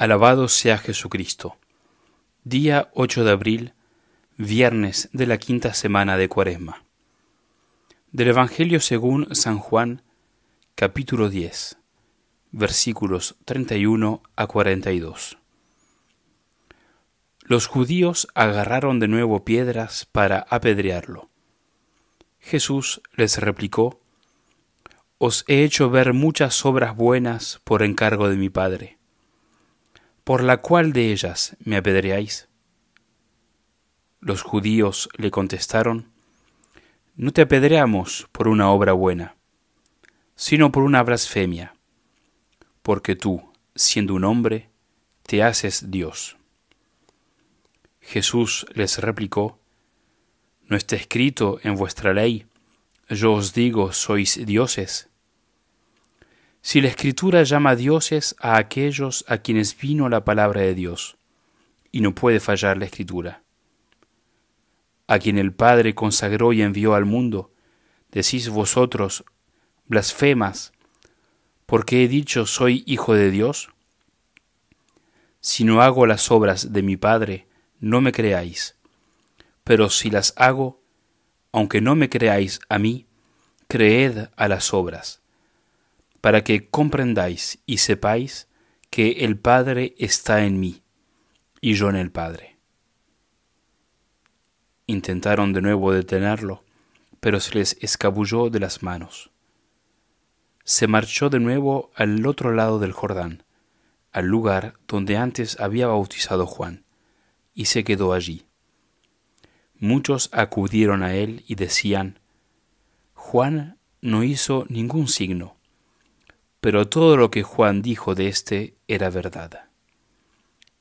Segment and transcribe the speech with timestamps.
[0.00, 1.58] Alabado sea Jesucristo.
[2.42, 3.74] Día 8 de abril,
[4.38, 6.84] viernes de la quinta semana de Cuaresma.
[8.10, 10.00] Del Evangelio según San Juan,
[10.74, 11.76] capítulo 10,
[12.50, 15.36] versículos 31 a 42.
[17.42, 21.28] Los judíos agarraron de nuevo piedras para apedrearlo.
[22.38, 24.00] Jesús les replicó,
[25.18, 28.99] Os he hecho ver muchas obras buenas por encargo de mi Padre
[30.30, 32.48] ¿Por la cual de ellas me apedreáis?
[34.20, 36.12] Los judíos le contestaron,
[37.16, 39.34] No te apedreamos por una obra buena,
[40.36, 41.74] sino por una blasfemia,
[42.82, 43.42] porque tú,
[43.74, 44.70] siendo un hombre,
[45.24, 46.36] te haces Dios.
[48.00, 49.58] Jesús les replicó,
[50.68, 52.46] ¿No está escrito en vuestra ley,
[53.08, 55.09] yo os digo, sois dioses?
[56.62, 61.16] Si la Escritura llama dioses a aquellos a quienes vino la palabra de Dios,
[61.90, 63.42] y no puede fallar la Escritura,
[65.06, 67.50] a quien el Padre consagró y envió al mundo,
[68.12, 69.24] decís vosotros,
[69.86, 70.72] blasfemas,
[71.64, 73.70] porque he dicho soy hijo de Dios?
[75.40, 77.46] Si no hago las obras de mi Padre,
[77.80, 78.76] no me creáis,
[79.64, 80.82] pero si las hago,
[81.52, 83.06] aunque no me creáis a mí,
[83.66, 85.20] creed a las obras
[86.20, 88.48] para que comprendáis y sepáis
[88.90, 90.82] que el Padre está en mí
[91.60, 92.58] y yo en el Padre.
[94.86, 96.64] Intentaron de nuevo detenerlo,
[97.20, 99.30] pero se les escabulló de las manos.
[100.64, 103.44] Se marchó de nuevo al otro lado del Jordán,
[104.12, 106.84] al lugar donde antes había bautizado Juan,
[107.54, 108.46] y se quedó allí.
[109.78, 112.18] Muchos acudieron a él y decían,
[113.14, 115.59] Juan no hizo ningún signo
[116.60, 119.68] pero todo lo que Juan dijo de éste era verdad.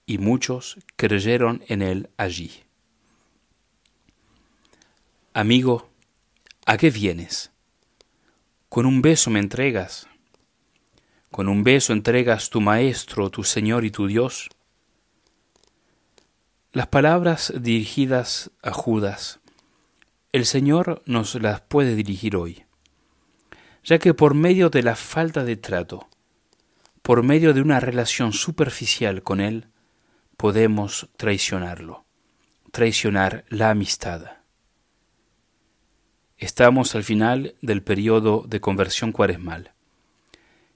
[0.06, 2.64] Y muchos creyeron en él allí.
[5.34, 5.90] Amigo,
[6.66, 7.52] ¿a qué vienes?
[8.68, 10.08] Con un beso me entregas.
[11.32, 14.50] Con un beso entregas tu Maestro, tu Señor y tu Dios.
[16.74, 19.40] Las palabras dirigidas a Judas,
[20.34, 22.66] el Señor nos las puede dirigir hoy
[23.84, 26.08] ya que por medio de la falta de trato,
[27.02, 29.68] por medio de una relación superficial con Él,
[30.38, 32.06] podemos traicionarlo,
[32.72, 34.38] traicionar la amistad.
[36.38, 39.74] Estamos al final del periodo de conversión cuaresmal.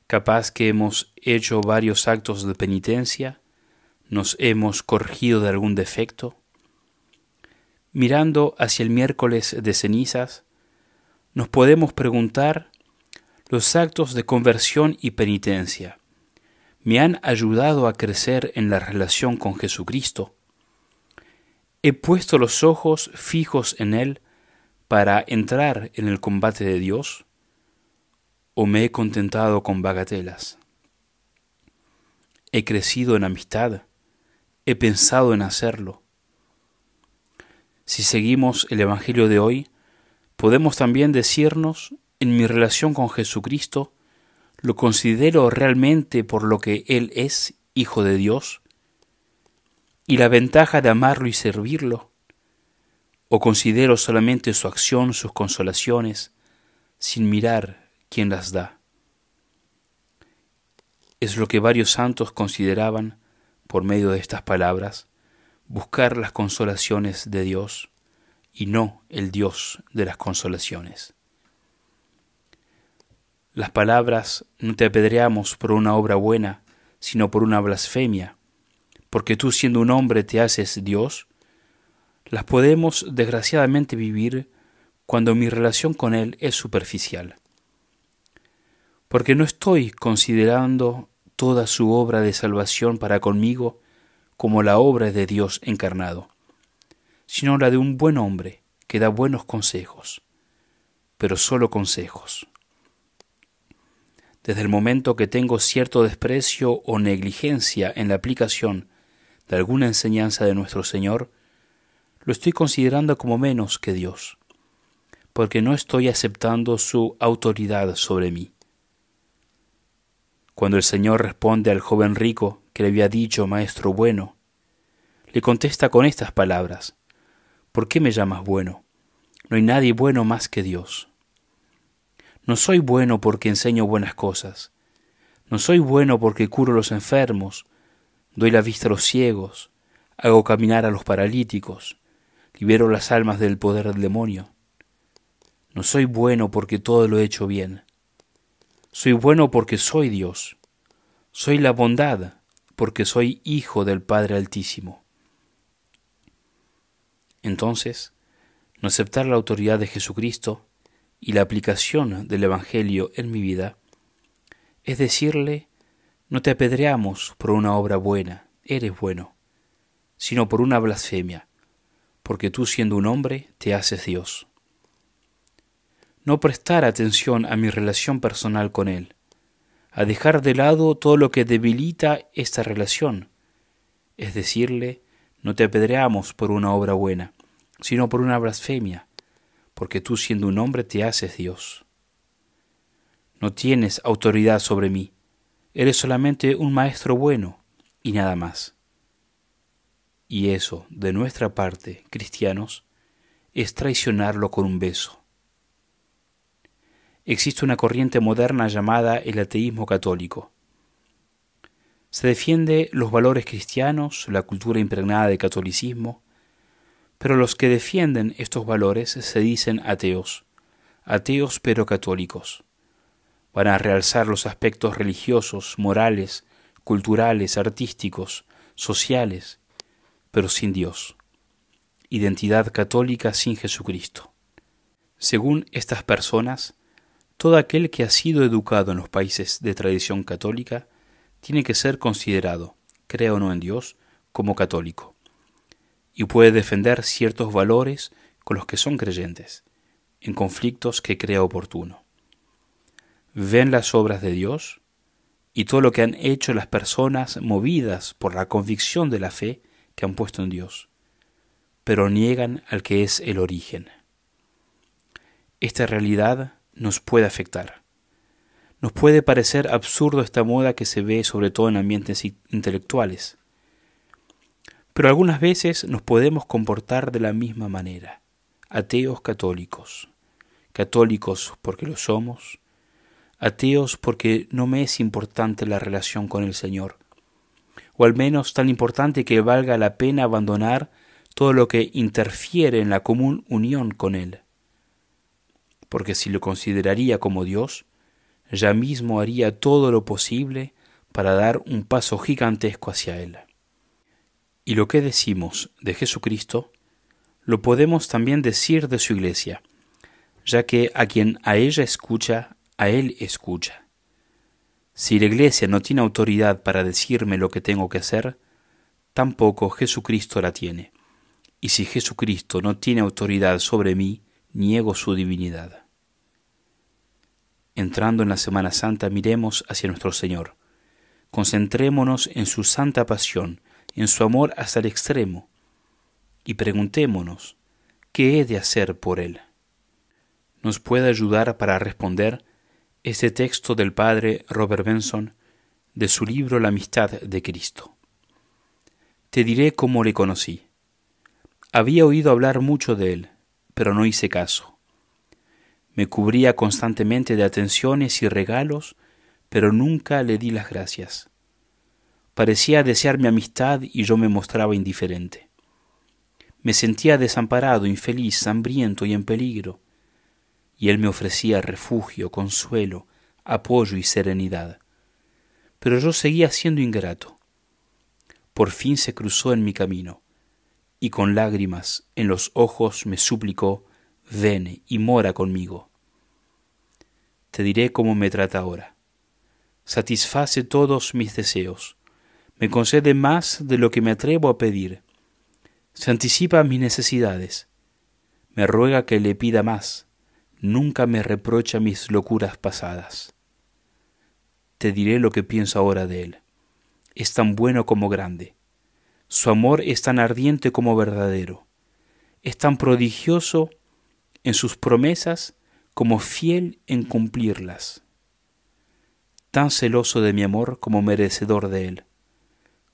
[0.07, 3.39] Capaz que hemos hecho varios actos de penitencia,
[4.09, 6.35] nos hemos corregido de algún defecto.
[7.93, 10.43] Mirando hacia el miércoles de cenizas,
[11.33, 12.72] nos podemos preguntar
[13.53, 15.99] los actos de conversión y penitencia
[16.81, 20.33] me han ayudado a crecer en la relación con Jesucristo.
[21.83, 24.21] He puesto los ojos fijos en Él
[24.87, 27.25] para entrar en el combate de Dios
[28.55, 30.57] o me he contentado con bagatelas.
[32.51, 33.83] He crecido en amistad,
[34.65, 36.01] he pensado en hacerlo.
[37.85, 39.67] Si seguimos el Evangelio de hoy,
[40.37, 41.93] podemos también decirnos
[42.23, 43.93] en mi relación con Jesucristo,
[44.57, 48.61] lo considero realmente por lo que Él es, Hijo de Dios,
[50.07, 52.11] y la ventaja de amarlo y servirlo,
[53.27, 56.33] o considero solamente su acción, sus consolaciones,
[56.97, 58.79] sin mirar quién las da.
[61.19, 63.19] Es lo que varios santos consideraban,
[63.67, 65.07] por medio de estas palabras,
[65.67, 67.89] buscar las consolaciones de Dios
[68.53, 71.15] y no el Dios de las consolaciones.
[73.55, 76.63] Las palabras no te apedreamos por una obra buena,
[76.99, 78.35] sino por una blasfemia,
[79.11, 81.27] porque tú siendo un hombre te haces Dios,
[82.25, 84.49] las podemos desgraciadamente vivir
[85.05, 87.35] cuando mi relación con Él es superficial.
[89.07, 93.79] Porque no estoy considerando toda su obra de salvación para conmigo
[94.35, 96.27] como la obra de Dios encarnado,
[97.27, 100.23] sino la de un buen hombre que da buenos consejos,
[101.19, 102.47] pero solo consejos
[104.43, 108.89] desde el momento que tengo cierto desprecio o negligencia en la aplicación
[109.47, 111.31] de alguna enseñanza de nuestro Señor,
[112.21, 114.37] lo estoy considerando como menos que Dios,
[115.31, 118.51] porque no estoy aceptando su autoridad sobre mí.
[120.55, 124.35] Cuando el Señor responde al joven rico que le había dicho, Maestro bueno,
[125.31, 126.95] le contesta con estas palabras,
[127.71, 128.83] ¿por qué me llamas bueno?
[129.49, 131.12] No hay nadie bueno más que Dios.
[132.45, 134.71] No soy bueno porque enseño buenas cosas.
[135.49, 137.65] No soy bueno porque curo los enfermos.
[138.35, 139.71] doy la vista a los ciegos,
[140.17, 141.99] hago caminar a los paralíticos,
[142.55, 144.49] libero las almas del poder del demonio.
[145.73, 147.83] No soy bueno porque todo lo he hecho bien.
[148.91, 150.57] Soy bueno porque soy Dios.
[151.31, 152.33] Soy la bondad
[152.75, 155.03] porque soy hijo del Padre Altísimo.
[157.41, 158.13] Entonces,
[158.81, 160.65] no aceptar la autoridad de Jesucristo
[161.25, 163.77] y la aplicación del Evangelio en mi vida
[164.83, 165.69] es decirle,
[166.27, 169.33] no te apedreamos por una obra buena, eres bueno,
[170.17, 171.47] sino por una blasfemia,
[172.23, 174.47] porque tú siendo un hombre te haces Dios.
[176.25, 179.15] No prestar atención a mi relación personal con Él,
[179.91, 183.29] a dejar de lado todo lo que debilita esta relación,
[184.17, 185.01] es decirle,
[185.41, 187.31] no te apedreamos por una obra buena,
[187.79, 189.07] sino por una blasfemia,
[189.73, 191.85] porque tú siendo un hombre te haces Dios.
[193.39, 195.13] No tienes autoridad sobre mí,
[195.73, 197.63] eres solamente un maestro bueno
[198.01, 198.75] y nada más.
[200.27, 202.85] Y eso, de nuestra parte, cristianos,
[203.53, 205.21] es traicionarlo con un beso.
[207.25, 210.51] Existe una corriente moderna llamada el ateísmo católico.
[212.09, 216.22] Se defiende los valores cristianos, la cultura impregnada de catolicismo,
[217.23, 220.43] pero los que defienden estos valores se dicen ateos,
[221.05, 222.65] ateos pero católicos.
[223.53, 226.43] Van a realzar los aspectos religiosos, morales,
[226.83, 228.43] culturales, artísticos,
[228.75, 229.61] sociales,
[230.31, 231.15] pero sin Dios.
[232.09, 234.33] Identidad católica sin Jesucristo.
[235.17, 236.73] Según estas personas,
[237.37, 240.89] todo aquel que ha sido educado en los países de tradición católica
[241.39, 242.75] tiene que ser considerado,
[243.07, 243.95] crea o no en Dios,
[244.33, 245.12] como católico
[246.13, 248.11] y puede defender ciertos valores
[248.43, 249.63] con los que son creyentes,
[250.21, 252.03] en conflictos que crea oportuno.
[253.33, 254.81] Ven las obras de Dios
[255.53, 259.61] y todo lo que han hecho las personas movidas por la convicción de la fe
[259.95, 260.89] que han puesto en Dios,
[261.83, 263.89] pero niegan al que es el origen.
[265.59, 267.83] Esta realidad nos puede afectar.
[268.81, 273.37] Nos puede parecer absurdo esta moda que se ve sobre todo en ambientes intelectuales
[274.93, 278.21] pero algunas veces nos podemos comportar de la misma manera,
[278.69, 280.09] ateos católicos,
[280.71, 282.59] católicos porque lo somos,
[283.39, 286.97] ateos porque no me es importante la relación con el Señor,
[287.95, 290.91] o al menos tan importante que valga la pena abandonar
[291.33, 294.41] todo lo que interfiere en la común unión con Él.
[295.89, 297.85] Porque si lo consideraría como Dios,
[298.51, 300.73] ya mismo haría todo lo posible
[301.11, 303.37] para dar un paso gigantesco hacia Él.
[304.65, 306.71] Y lo que decimos de Jesucristo,
[307.43, 309.61] lo podemos también decir de su iglesia,
[310.45, 313.85] ya que a quien a ella escucha, a él escucha.
[314.93, 318.37] Si la iglesia no tiene autoridad para decirme lo que tengo que hacer,
[319.13, 320.91] tampoco Jesucristo la tiene.
[321.59, 325.85] Y si Jesucristo no tiene autoridad sobre mí, niego su divinidad.
[327.75, 330.55] Entrando en la Semana Santa, miremos hacia nuestro Señor.
[331.31, 333.61] Concentrémonos en su santa pasión,
[333.95, 335.49] en su amor hasta el extremo,
[336.45, 337.55] y preguntémonos,
[338.11, 339.41] ¿qué he de hacer por Él?
[340.61, 342.43] Nos puede ayudar para responder
[343.03, 345.33] este texto del padre Robert Benson
[345.93, 347.95] de su libro La amistad de Cristo.
[349.29, 350.67] Te diré cómo le conocí.
[351.71, 353.29] Había oído hablar mucho de él,
[353.73, 354.77] pero no hice caso.
[355.95, 358.95] Me cubría constantemente de atenciones y regalos,
[359.49, 361.29] pero nunca le di las gracias.
[362.33, 365.49] Parecía desear mi amistad y yo me mostraba indiferente.
[366.63, 369.81] Me sentía desamparado, infeliz, hambriento y en peligro,
[370.77, 373.05] y él me ofrecía refugio, consuelo,
[373.43, 374.79] apoyo y serenidad.
[375.79, 377.37] Pero yo seguía siendo ingrato.
[378.53, 380.21] Por fin se cruzó en mi camino,
[380.99, 383.85] y con lágrimas en los ojos me suplicó,
[384.31, 385.89] ven y mora conmigo.
[387.51, 388.95] Te diré cómo me trata ahora.
[389.85, 391.97] Satisface todos mis deseos,
[392.63, 395.01] me concede más de lo que me atrevo a pedir.
[395.93, 397.67] Se anticipa a mis necesidades.
[398.51, 400.07] Me ruega que le pida más.
[400.61, 403.33] Nunca me reprocha mis locuras pasadas.
[404.77, 406.37] Te diré lo que pienso ahora de él.
[407.15, 408.55] Es tan bueno como grande.
[409.27, 411.67] Su amor es tan ardiente como verdadero.
[412.43, 413.71] Es tan prodigioso
[414.45, 415.53] en sus promesas
[415.93, 418.05] como fiel en cumplirlas.
[419.51, 422.05] Tan celoso de mi amor como merecedor de él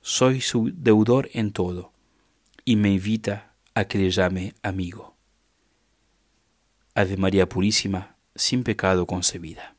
[0.09, 1.93] soy su deudor en todo,
[2.65, 5.15] y me invita a que le llame amigo.
[6.95, 9.75] Ave María Purísima, sin pecado concebida.